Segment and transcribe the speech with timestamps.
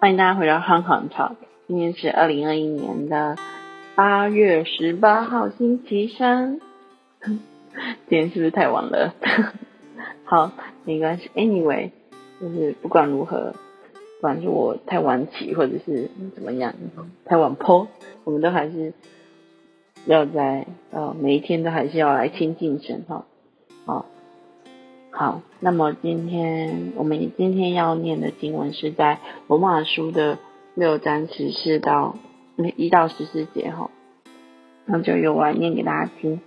[0.00, 1.34] 欢迎大家回到 Hung Hung talk，
[1.66, 3.34] 今天是二零二一年的
[3.96, 6.60] 八月十八号星期三，
[7.20, 7.40] 今
[8.08, 9.12] 天是不是太晚了？
[10.22, 10.52] 好，
[10.84, 11.90] 没关系，anyway，
[12.40, 13.54] 就是不管如何，
[13.92, 16.74] 不管是我太晚起或者是怎么样，
[17.24, 17.88] 太晚 po，
[18.22, 18.92] 我们都还是
[20.06, 23.26] 要在呃每一天都还是要来亲近神哈，
[23.84, 24.06] 好。
[25.18, 29.18] 好，那么今天我们今天要念的经文是在
[29.48, 30.38] 罗马书的
[30.76, 32.14] 六章十四到
[32.76, 33.90] 一到十四节哈，
[34.84, 36.40] 那就由我来念给大家听。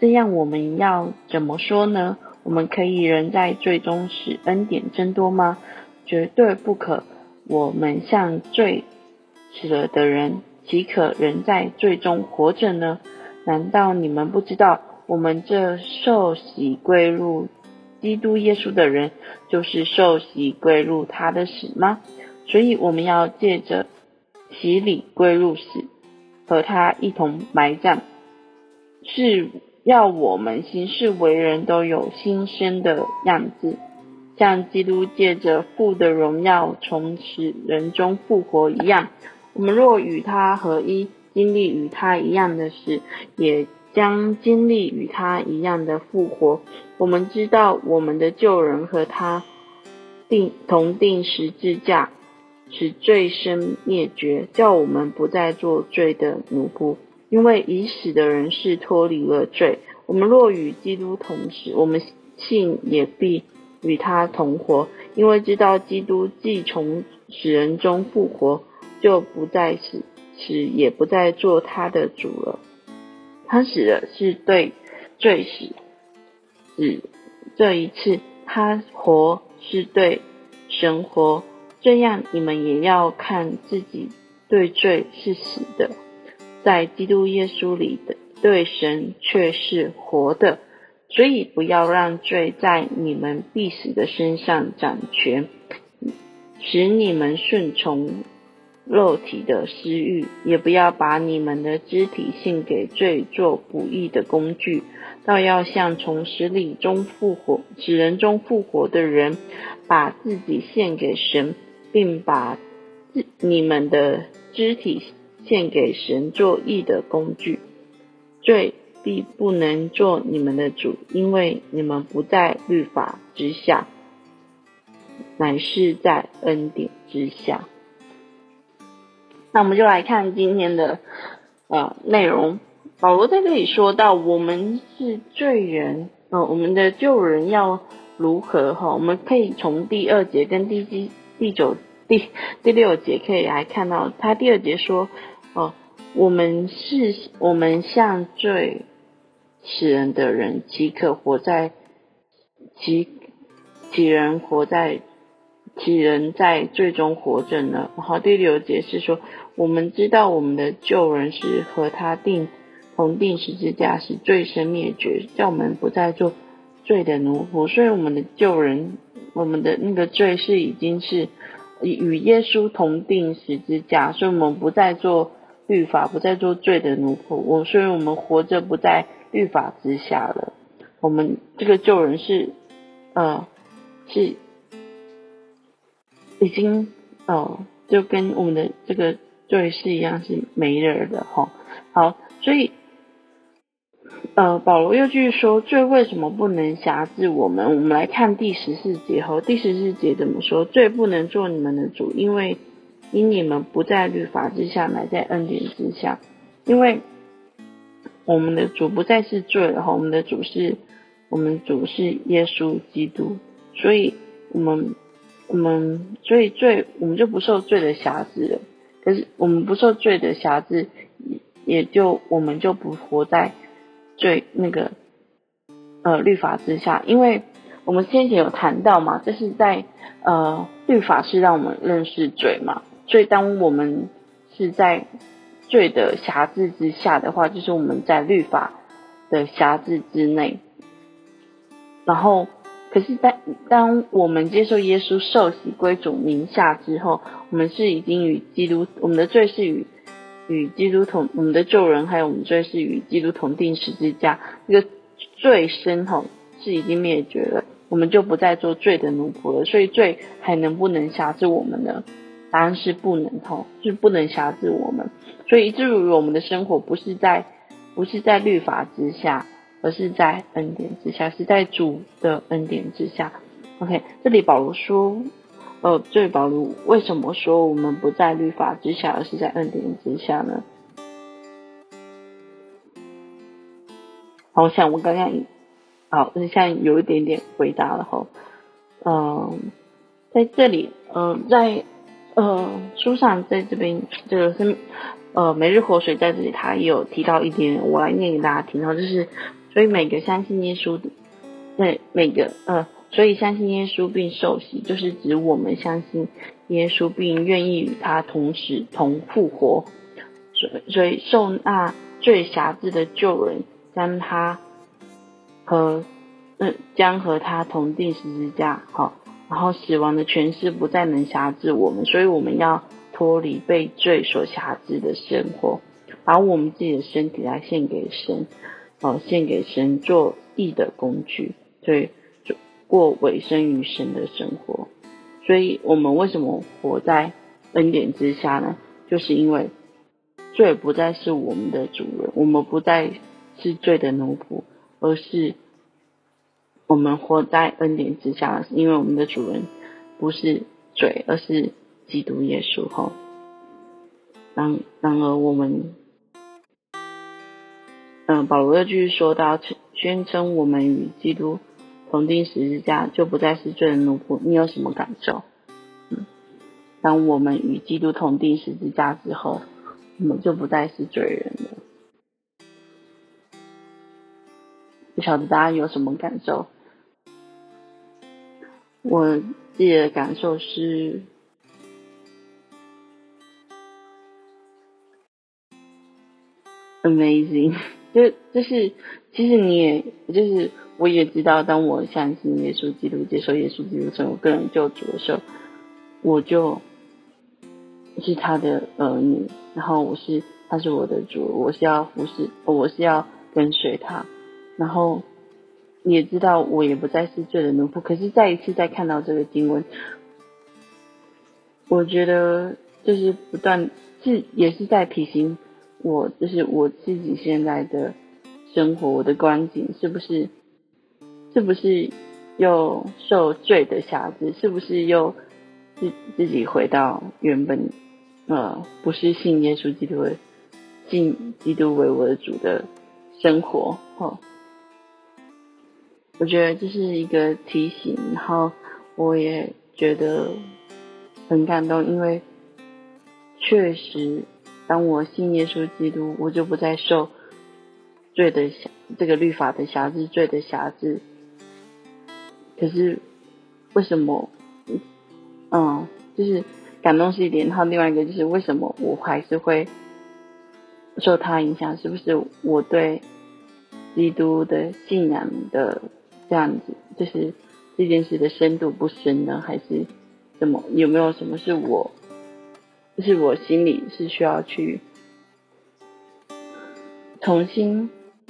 [0.00, 2.18] 这样我们要怎么说呢？
[2.42, 5.56] 我们可以人在最终使恩典增多吗？
[6.06, 7.04] 绝对不可。
[7.46, 8.82] 我们像罪
[9.52, 12.98] 死了的人，岂可人在最终活着呢？
[13.46, 17.46] 难道你们不知道，我们这受洗归入？
[18.00, 19.10] 基督耶稣的人，
[19.48, 22.00] 就是受洗归入他的死吗？
[22.46, 23.86] 所以我们要借着
[24.50, 25.62] 洗礼归入死，
[26.46, 28.00] 和他一同埋葬，
[29.04, 29.48] 是
[29.84, 33.76] 要我们行事为人都有新生的样子，
[34.36, 39.08] 像基督借着父的荣耀从死人中复活一样。
[39.52, 43.00] 我们若与他合一，经历与他一样的事，
[43.36, 43.66] 也。
[43.92, 46.60] 将经历与他一样的复活。
[46.98, 49.42] 我们知道我们的旧人和他
[50.28, 52.10] 定同定十字架，
[52.70, 56.96] 使罪身灭绝，叫我们不再做罪的奴仆。
[57.28, 59.78] 因为已死的人是脱离了罪。
[60.06, 62.02] 我们若与基督同死，我们
[62.36, 63.44] 信也必
[63.82, 64.88] 与他同活。
[65.14, 68.62] 因为知道基督既从死人中复活，
[69.00, 70.02] 就不再死，
[70.36, 72.58] 死也不再做他的主了。
[73.50, 74.74] 他死了是对
[75.18, 75.74] 罪死，
[76.76, 77.02] 死
[77.56, 80.20] 这一次他活是对
[80.68, 81.42] 神活，
[81.80, 84.10] 这样你们也要看自己
[84.48, 85.90] 对罪是死的，
[86.62, 90.60] 在基督耶稣里的对神却是活的，
[91.08, 95.48] 所以不要让罪在你们必死的身上掌权，
[96.60, 98.22] 使你们顺从。
[98.90, 104.82] 肉体的私欲，也不要把你们的肢体献给罪做不义的工具，
[105.24, 109.36] 倒要像从死里中复活、死人中复活的人，
[109.86, 111.54] 把自己献给神，
[111.92, 112.58] 并把
[113.12, 115.02] 自你们的肢体
[115.44, 117.60] 献给神做义的工具。
[118.42, 118.74] 罪
[119.04, 123.86] 必不能做你们的主，因为你们不在律法之下，
[125.36, 127.68] 乃是在恩典之下。
[129.52, 130.98] 那我们就来看今天的
[131.68, 132.60] 呃内容。
[133.00, 137.80] 保罗在这里说到，我们是罪人，呃，我们的救人要
[138.16, 138.92] 如何哈？
[138.92, 141.76] 我们可以从第二节跟第七、第九、
[142.08, 142.28] 第
[142.62, 145.08] 第六节可以来看到，他第二节说，
[145.54, 145.72] 哦，
[146.14, 148.84] 我们是我们像罪
[149.64, 151.72] 使人的人，即可活在
[152.76, 153.08] 其
[153.92, 155.00] 其人活在？
[155.82, 157.90] 其人在最终活着呢？
[157.96, 159.18] 然后第六节是说，
[159.56, 162.48] 我们知道我们的旧人是和他定
[162.96, 166.34] 同定十字架，是罪身灭绝，叫我们不再做
[166.84, 167.66] 罪的奴仆。
[167.66, 168.98] 所以我们的旧人，
[169.32, 171.28] 我们的那个罪是已经是
[171.82, 175.32] 与耶稣同定十字架，所以我们不再做
[175.66, 177.36] 律法，不再做罪的奴仆。
[177.36, 180.52] 我所以我们活着不在律法之下了。
[181.00, 182.50] 我们这个旧人是，
[183.14, 183.46] 呃，
[184.08, 184.36] 是。
[186.40, 186.88] 已经
[187.26, 191.52] 哦，就跟我们的这个罪是一样，是没人的哈。
[191.92, 192.70] 好，所以
[194.34, 197.66] 呃，保罗又继续说，罪为什么不能辖制我们？
[197.66, 199.42] 我们来看第十四节哈。
[199.42, 200.64] 第十四节怎么说？
[200.64, 202.56] 罪不能做你们的主，因为
[203.12, 206.20] 因你们不在律法之下，乃在恩典之下。
[206.64, 207.00] 因为
[208.24, 210.76] 我们的主不再是罪了哈，我们的主是
[211.28, 213.36] 我们主是耶稣基督，
[213.74, 214.14] 所以
[214.52, 214.94] 我们。
[215.50, 218.58] 我们所以罪，我们就不受罪的辖制了。
[219.04, 220.86] 可是我们不受罪的辖制，
[221.18, 223.50] 也也就我们就不活在
[224.16, 224.92] 罪那个
[226.04, 227.02] 呃律法之下。
[227.04, 227.42] 因为
[227.84, 229.84] 我们先前有谈到嘛，这是在
[230.22, 232.82] 呃律法是让我们认识罪嘛。
[233.08, 234.08] 所以当我们
[234.56, 235.06] 是在
[235.68, 238.72] 罪的辖制之下的话，就是我们在律法
[239.30, 240.60] 的辖制之内，
[242.04, 242.46] 然后。
[242.90, 243.34] 可是当
[243.68, 247.20] 当我们接受耶稣受洗归主名下之后，
[247.50, 249.86] 我们是已经与基督，我们的罪是与
[250.48, 254.88] 与基督同，我们的救人还有我们罪是与基督同定十字架，这个
[255.36, 256.24] 罪身吼
[256.60, 259.64] 是已经灭绝了，我们就不再做罪的奴仆了。
[259.64, 262.02] 所以罪还能不能辖制我们呢？
[262.50, 265.10] 答案是不能吼，是不能辖制我们。
[265.48, 267.46] 所以以至于我们的生活不是在
[267.94, 269.46] 不是在律法之下，
[269.82, 273.32] 而是在恩典之下，是在主的恩典之下。
[273.78, 275.22] OK，这里保罗说，
[275.80, 280.62] 呃，这里保罗为什么说我们不在律法之下，而是在恩典之下呢？
[284.52, 285.32] 好像我刚刚
[286.10, 288.26] 好，现在有一点点回答了哈。
[289.04, 289.70] 嗯，
[290.32, 291.84] 在这里，嗯，在
[292.34, 294.76] 呃书上，在这边这个是
[295.32, 299.28] 呃每日活水在这里，他也有提到一点，我来念给大家听然后，就是
[299.72, 301.10] 所以每个相信耶稣的，
[301.76, 306.28] 对每个呃，所以相信耶稣并受洗，就是指我们相信
[306.68, 309.84] 耶稣并愿意与他同时同复活，
[310.54, 313.62] 所所以受那最辖制的救人，
[313.94, 314.58] 将他
[315.64, 316.04] 和。
[316.62, 319.14] 嗯，将和他同定十字架，好，
[319.48, 322.84] 然后死亡的权势不再能辖制我们，所以我们要
[323.14, 325.80] 脱离被罪所辖制的生活，
[326.22, 328.46] 把我们自己的身体来献给神，
[329.00, 331.52] 哦，献给神做义的工具，
[331.82, 332.10] 对，
[332.86, 334.88] 过委身于神的生活。
[335.46, 337.32] 所以，我们为什么活在
[337.72, 338.76] 恩典之下呢？
[339.08, 339.70] 就是因为
[340.54, 343.12] 罪不再是我们的主人，我们不再
[343.58, 344.62] 是罪的奴仆，
[345.00, 345.54] 而是。
[346.86, 349.62] 我们活在恩典之下，因为我们的主人
[350.18, 350.62] 不是
[350.92, 351.70] 罪，而是
[352.08, 352.88] 基督耶稣。
[352.88, 353.12] 吼，
[354.56, 355.94] 然然而我们，
[358.32, 359.58] 嗯，保罗又继续说到，
[359.92, 361.58] 宣称我们与基督
[362.12, 364.38] 同定十字架，就不再是罪人奴仆。
[364.40, 365.42] 你有什么感受？
[366.10, 366.26] 嗯，
[367.00, 369.62] 当我们与基督同定十字架之后，
[370.20, 371.70] 我们就不再是罪人了。
[375.16, 376.68] 不晓得大家有什么感受？
[379.02, 379.44] 我自
[379.76, 381.22] 己的感受是
[387.02, 387.74] ，amazing，
[388.14, 388.92] 就就是，
[389.32, 395.40] 其实你也就是我也知道，当我相信耶稣基督，接受耶稣基督成为个人救主的时候，
[396.22, 396.80] 我就
[398.20, 404.26] 是他的儿女，然后我是他是我的主，我是要服侍，我是要跟随他，
[404.76, 405.22] 然后。
[406.02, 409.84] 也知道我也不再是罪的奴仆，可是再一次再看到这个经文，
[411.88, 413.90] 我觉得就是不断
[414.24, 415.58] 是也是在提醒
[416.02, 418.14] 我，就是我自己现在的
[418.74, 420.48] 生活，我的光景是不是
[421.52, 422.10] 是不是
[422.56, 424.52] 又受罪的辖制？
[424.60, 425.34] 是不是又
[425.96, 427.90] 自自己回到原本
[428.46, 430.36] 呃不是信耶稣基督的
[431.08, 432.84] 信基督为我的主的
[433.40, 433.98] 生活？
[434.18, 434.38] 哦。
[436.38, 438.72] 我觉得这是一个提醒，然后
[439.14, 440.52] 我也觉得
[441.50, 442.40] 很感动，因为
[443.58, 444.44] 确实，
[444.90, 447.28] 当我信耶稣基督，我就不再受
[448.34, 451.20] 罪的辖这个律法的辖制，罪的辖制。
[452.76, 453.20] 可是
[453.92, 454.50] 为什么？
[455.70, 456.64] 嗯，就是
[457.02, 459.86] 感动是一点，然后另外一个就是为什么我还是会
[461.18, 461.96] 受他影响？
[461.96, 463.22] 是不是我对
[464.16, 466.02] 基督的信仰的？
[466.48, 467.54] 这样子，就是
[467.96, 470.06] 这件事的深度不深呢，还是
[470.58, 470.82] 怎么？
[470.92, 472.10] 有没有什么是我，
[473.20, 475.00] 就是我心里是需要去
[477.42, 478.08] 重新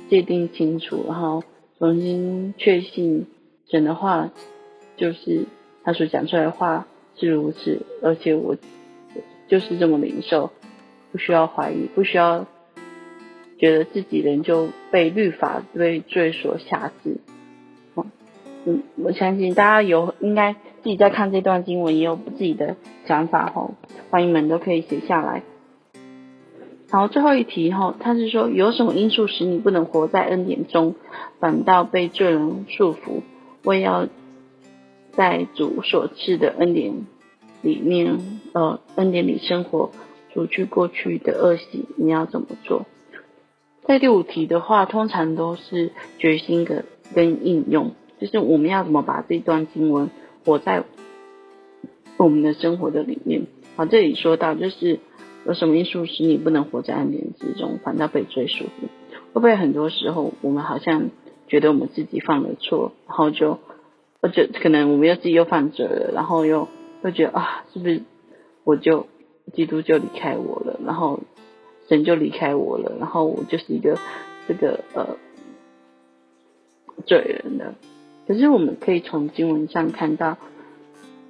[0.08, 1.42] 界定清楚，然后
[1.80, 3.26] 重新确信
[3.68, 4.30] 神的话，
[4.96, 5.46] 就是
[5.82, 6.86] 他所讲出来的话
[7.16, 8.56] 是如此，而且我
[9.48, 10.52] 就是这么领受，
[11.10, 12.46] 不需要怀疑，不需要
[13.58, 17.16] 觉得自己人就被律法被罪所辖制。
[18.66, 23.74] 嗯，我相信大家有应该自己在看这段经文也有自己的想法吼，
[24.10, 25.42] 欢迎们都可以写下来。
[26.90, 30.94] 好，最后一题吼，他是说有什么因素使你不能活在恩典中，
[31.38, 33.20] 反倒被罪人束缚？
[33.62, 34.08] 我也要
[35.12, 37.06] 在主所赐的恩典
[37.60, 38.18] 里面，
[38.54, 39.90] 呃，恩典里生活，
[40.32, 42.86] 除去过去的恶习，你要怎么做？
[43.84, 47.92] 在第五题的话，通常都是决心的跟应用。
[48.18, 50.10] 就是我们要怎么把这段经文
[50.44, 50.84] 活在
[52.16, 53.46] 我们的生活的里面？
[53.76, 54.98] 好，这里说到就是
[55.46, 58.64] 有什么因素使你不能活在安宁之中，反倒被追束？
[59.32, 61.10] 会不会很多时候我们好像
[61.48, 63.58] 觉得我们自己犯了错，然后就
[64.20, 66.68] 或者可能我们又自己又犯罪了，然后又
[67.02, 68.02] 会觉得啊，是不是
[68.64, 69.06] 我就
[69.54, 71.20] 基督就离开我了，然后
[71.88, 73.98] 神就离开我了，然后我就是一个
[74.46, 75.16] 这个呃
[77.06, 77.74] 罪人的。
[78.30, 80.38] 可是我们可以从经文上看到，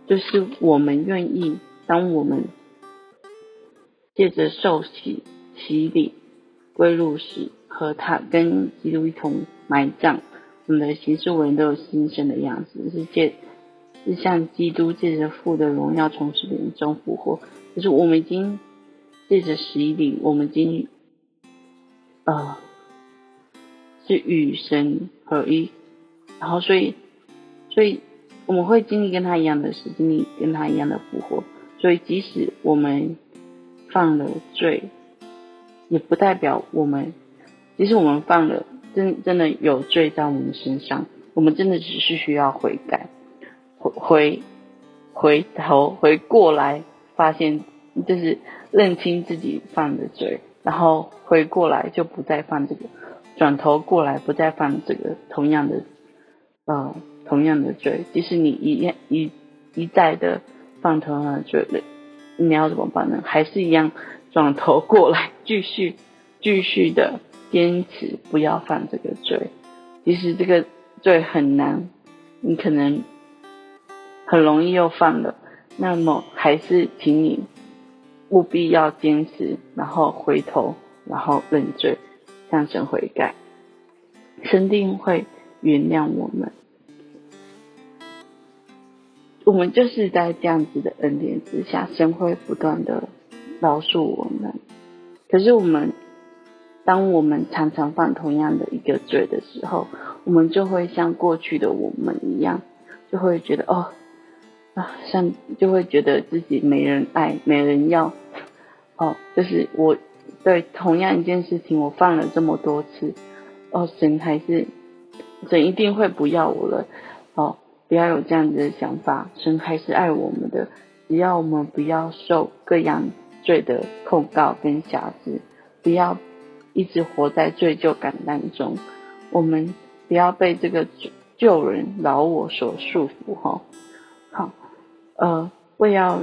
[0.06, 2.44] 就是我们愿意，当我们
[4.14, 5.22] 借着受洗
[5.56, 6.12] 洗礼
[6.74, 10.18] 归入时，和他跟基督一同埋葬，
[10.66, 13.36] 我们的行事为人都有新生的样子，是借
[14.04, 17.40] 是像基督借着父的荣耀从死里中复活，
[17.74, 18.58] 就是我们已经
[19.30, 20.88] 借着洗礼，我们已经
[22.24, 22.58] 呃
[24.06, 25.70] 是与神合一，
[26.40, 26.94] 然后所以
[27.68, 28.00] 所以
[28.46, 31.44] 我们会经历跟他一样的事，经历跟他一样的复活，
[31.78, 33.16] 所以即使我们
[33.90, 34.84] 犯了罪，
[35.88, 37.12] 也不代表我们，
[37.76, 43.08] 即使我们犯了真真的有罪在我们身上，我们真的只是需要悔改。
[43.78, 44.42] 回回
[45.12, 46.82] 回头回过来，
[47.16, 47.60] 发现
[48.06, 48.38] 就是
[48.70, 52.86] 认清自己犯的罪，然后回过来就不再犯这个，
[53.36, 55.82] 转头过来不再犯这个同样的
[56.70, 56.94] 呃
[57.26, 58.04] 同样的罪。
[58.12, 59.30] 即使你一样一
[59.74, 60.40] 一再的
[60.80, 61.66] 犯同样的罪，
[62.36, 63.22] 你要怎么办呢？
[63.24, 63.92] 还是一样
[64.30, 65.96] 转头过来，继续
[66.40, 69.50] 继续的坚持不要犯这个罪。
[70.04, 70.64] 其实这个
[71.02, 71.88] 罪很难，
[72.40, 73.02] 你可能。
[74.32, 75.34] 很容易又犯了，
[75.76, 77.40] 那么还是请你
[78.28, 81.98] 务必要坚持，然后回头，然后认罪，
[82.48, 83.34] 向神悔改，
[84.44, 85.26] 神定会
[85.60, 86.52] 原谅我们。
[89.50, 93.08] 我们就是在这样子的恩典之下，神会不断的
[93.58, 94.54] 饶恕我们。
[95.28, 95.90] 可是我们，
[96.84, 99.88] 当我们常常犯同样的一个罪的时候，
[100.22, 102.62] 我们就会像过去的我们一样，
[103.10, 103.88] 就会觉得哦。
[104.74, 108.12] 啊，像就会觉得自己没人爱，没人要，
[108.96, 109.96] 哦，就是我
[110.44, 113.14] 对同样一件事情，我犯了这么多次，
[113.72, 114.68] 哦，神还是
[115.48, 116.86] 神一定会不要我了，
[117.90, 120.68] 不要有这样子的想法，神还是爱我们的，
[121.08, 123.10] 只要我们不要受各样
[123.42, 125.40] 罪的控告跟辖制，
[125.82, 126.16] 不要
[126.72, 128.78] 一直活在罪疚感当中，
[129.32, 129.74] 我们
[130.06, 130.86] 不要被这个
[131.36, 133.62] 救人饶我所束缚，哈，
[134.30, 134.52] 好。
[135.16, 136.22] 呃，为要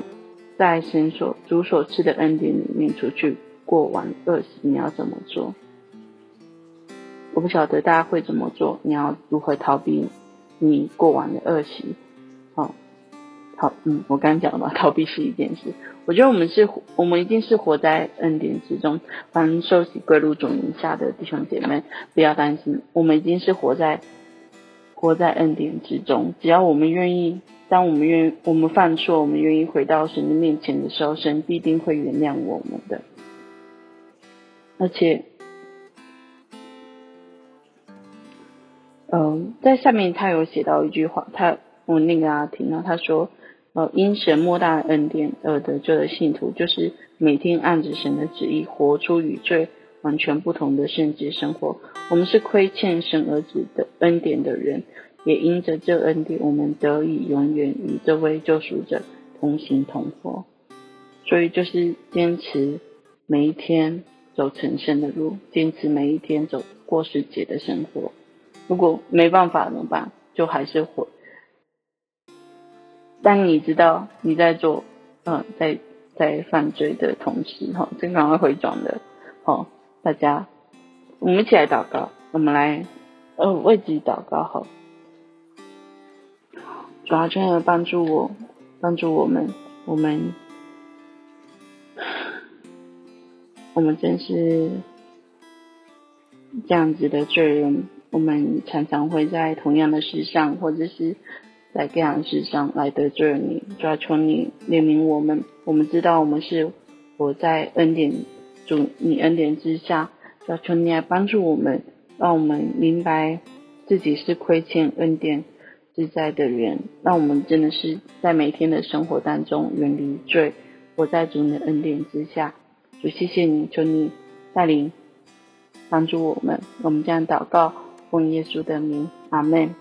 [0.57, 5.53] 在神所主所赐的恩典里面出去过完恶习，你要怎么做？
[7.33, 8.79] 我不晓得大家会怎么做。
[8.83, 10.07] 你要如何逃避
[10.59, 11.95] 你过完的恶习？
[12.55, 12.73] 好，
[13.55, 15.73] 好，嗯，我刚刚讲了嘛， 逃避是一件事。
[16.05, 19.01] 我觉得我们是，我们一定是活在恩典之中。
[19.31, 21.83] 凡受洗归入主名下的弟兄姐妹，
[22.13, 24.01] 不要担心，我们已经是活在
[24.95, 26.33] 活在恩典之中。
[26.39, 27.41] 只要我们愿意。
[27.69, 33.01] 当我们愿我们犯错，我们愿意回到神的面前的时候，神必定会原谅我们的。
[34.77, 35.25] 而且，
[39.11, 43.29] 嗯，在下面他有写到一句话，他我那个阿听到他说，
[43.73, 49.69] 呃，因神莫大的恩典而得救的信徒，就是每天按着神的旨意活出与罪
[50.01, 51.77] 完全不同的圣洁生活。
[52.09, 54.83] 我们是亏欠神儿子的恩典的人。
[55.25, 59.01] 也因着这恩典，我们得以永远与这位救赎者
[59.41, 60.45] 同行同活。
[61.25, 62.79] 所以就是坚持
[63.25, 68.13] 每一天走成圣的路，坚持每一天走过世节的生活。
[68.67, 70.11] 如果没办法怎么办？
[70.33, 71.07] 就还是回。
[73.23, 74.83] 当你知道你在做，
[75.23, 75.79] 嗯，在
[76.15, 79.01] 在犯罪的同时，哈，正常会回转的，
[79.43, 79.67] 好，
[80.03, 80.45] 大家，
[81.19, 82.85] 我们一起来祷告，我们来，
[83.37, 84.67] 呃，为自己祷告，好。
[87.05, 88.31] 主要真的帮助我，
[88.79, 89.53] 帮助我们，
[89.85, 90.33] 我们，
[93.73, 94.69] 我们真是
[96.67, 97.87] 这样子的罪人。
[98.11, 101.15] 我们常常会在同样的事上，或者是
[101.73, 103.63] 在各样的事上来得罪你。
[103.77, 105.43] 主要求你怜悯我们。
[105.65, 106.71] 我们知道我们是
[107.17, 108.13] 活在恩典
[108.65, 110.11] 主你恩典之下。
[110.45, 111.83] 主要求你来帮助我们，
[112.17, 113.39] 让我们明白
[113.87, 115.43] 自己是亏欠恩典。
[115.93, 120.53] 自在的人，让我们真的是在每天的生活当中远离罪，
[120.95, 122.53] 活在主你的恩典之下。
[123.01, 124.11] 主，谢谢你，求你
[124.53, 124.91] 带领
[125.89, 126.61] 帮助我们。
[126.83, 127.73] 我们这样祷告，
[128.09, 129.75] 奉耶稣的名，阿门。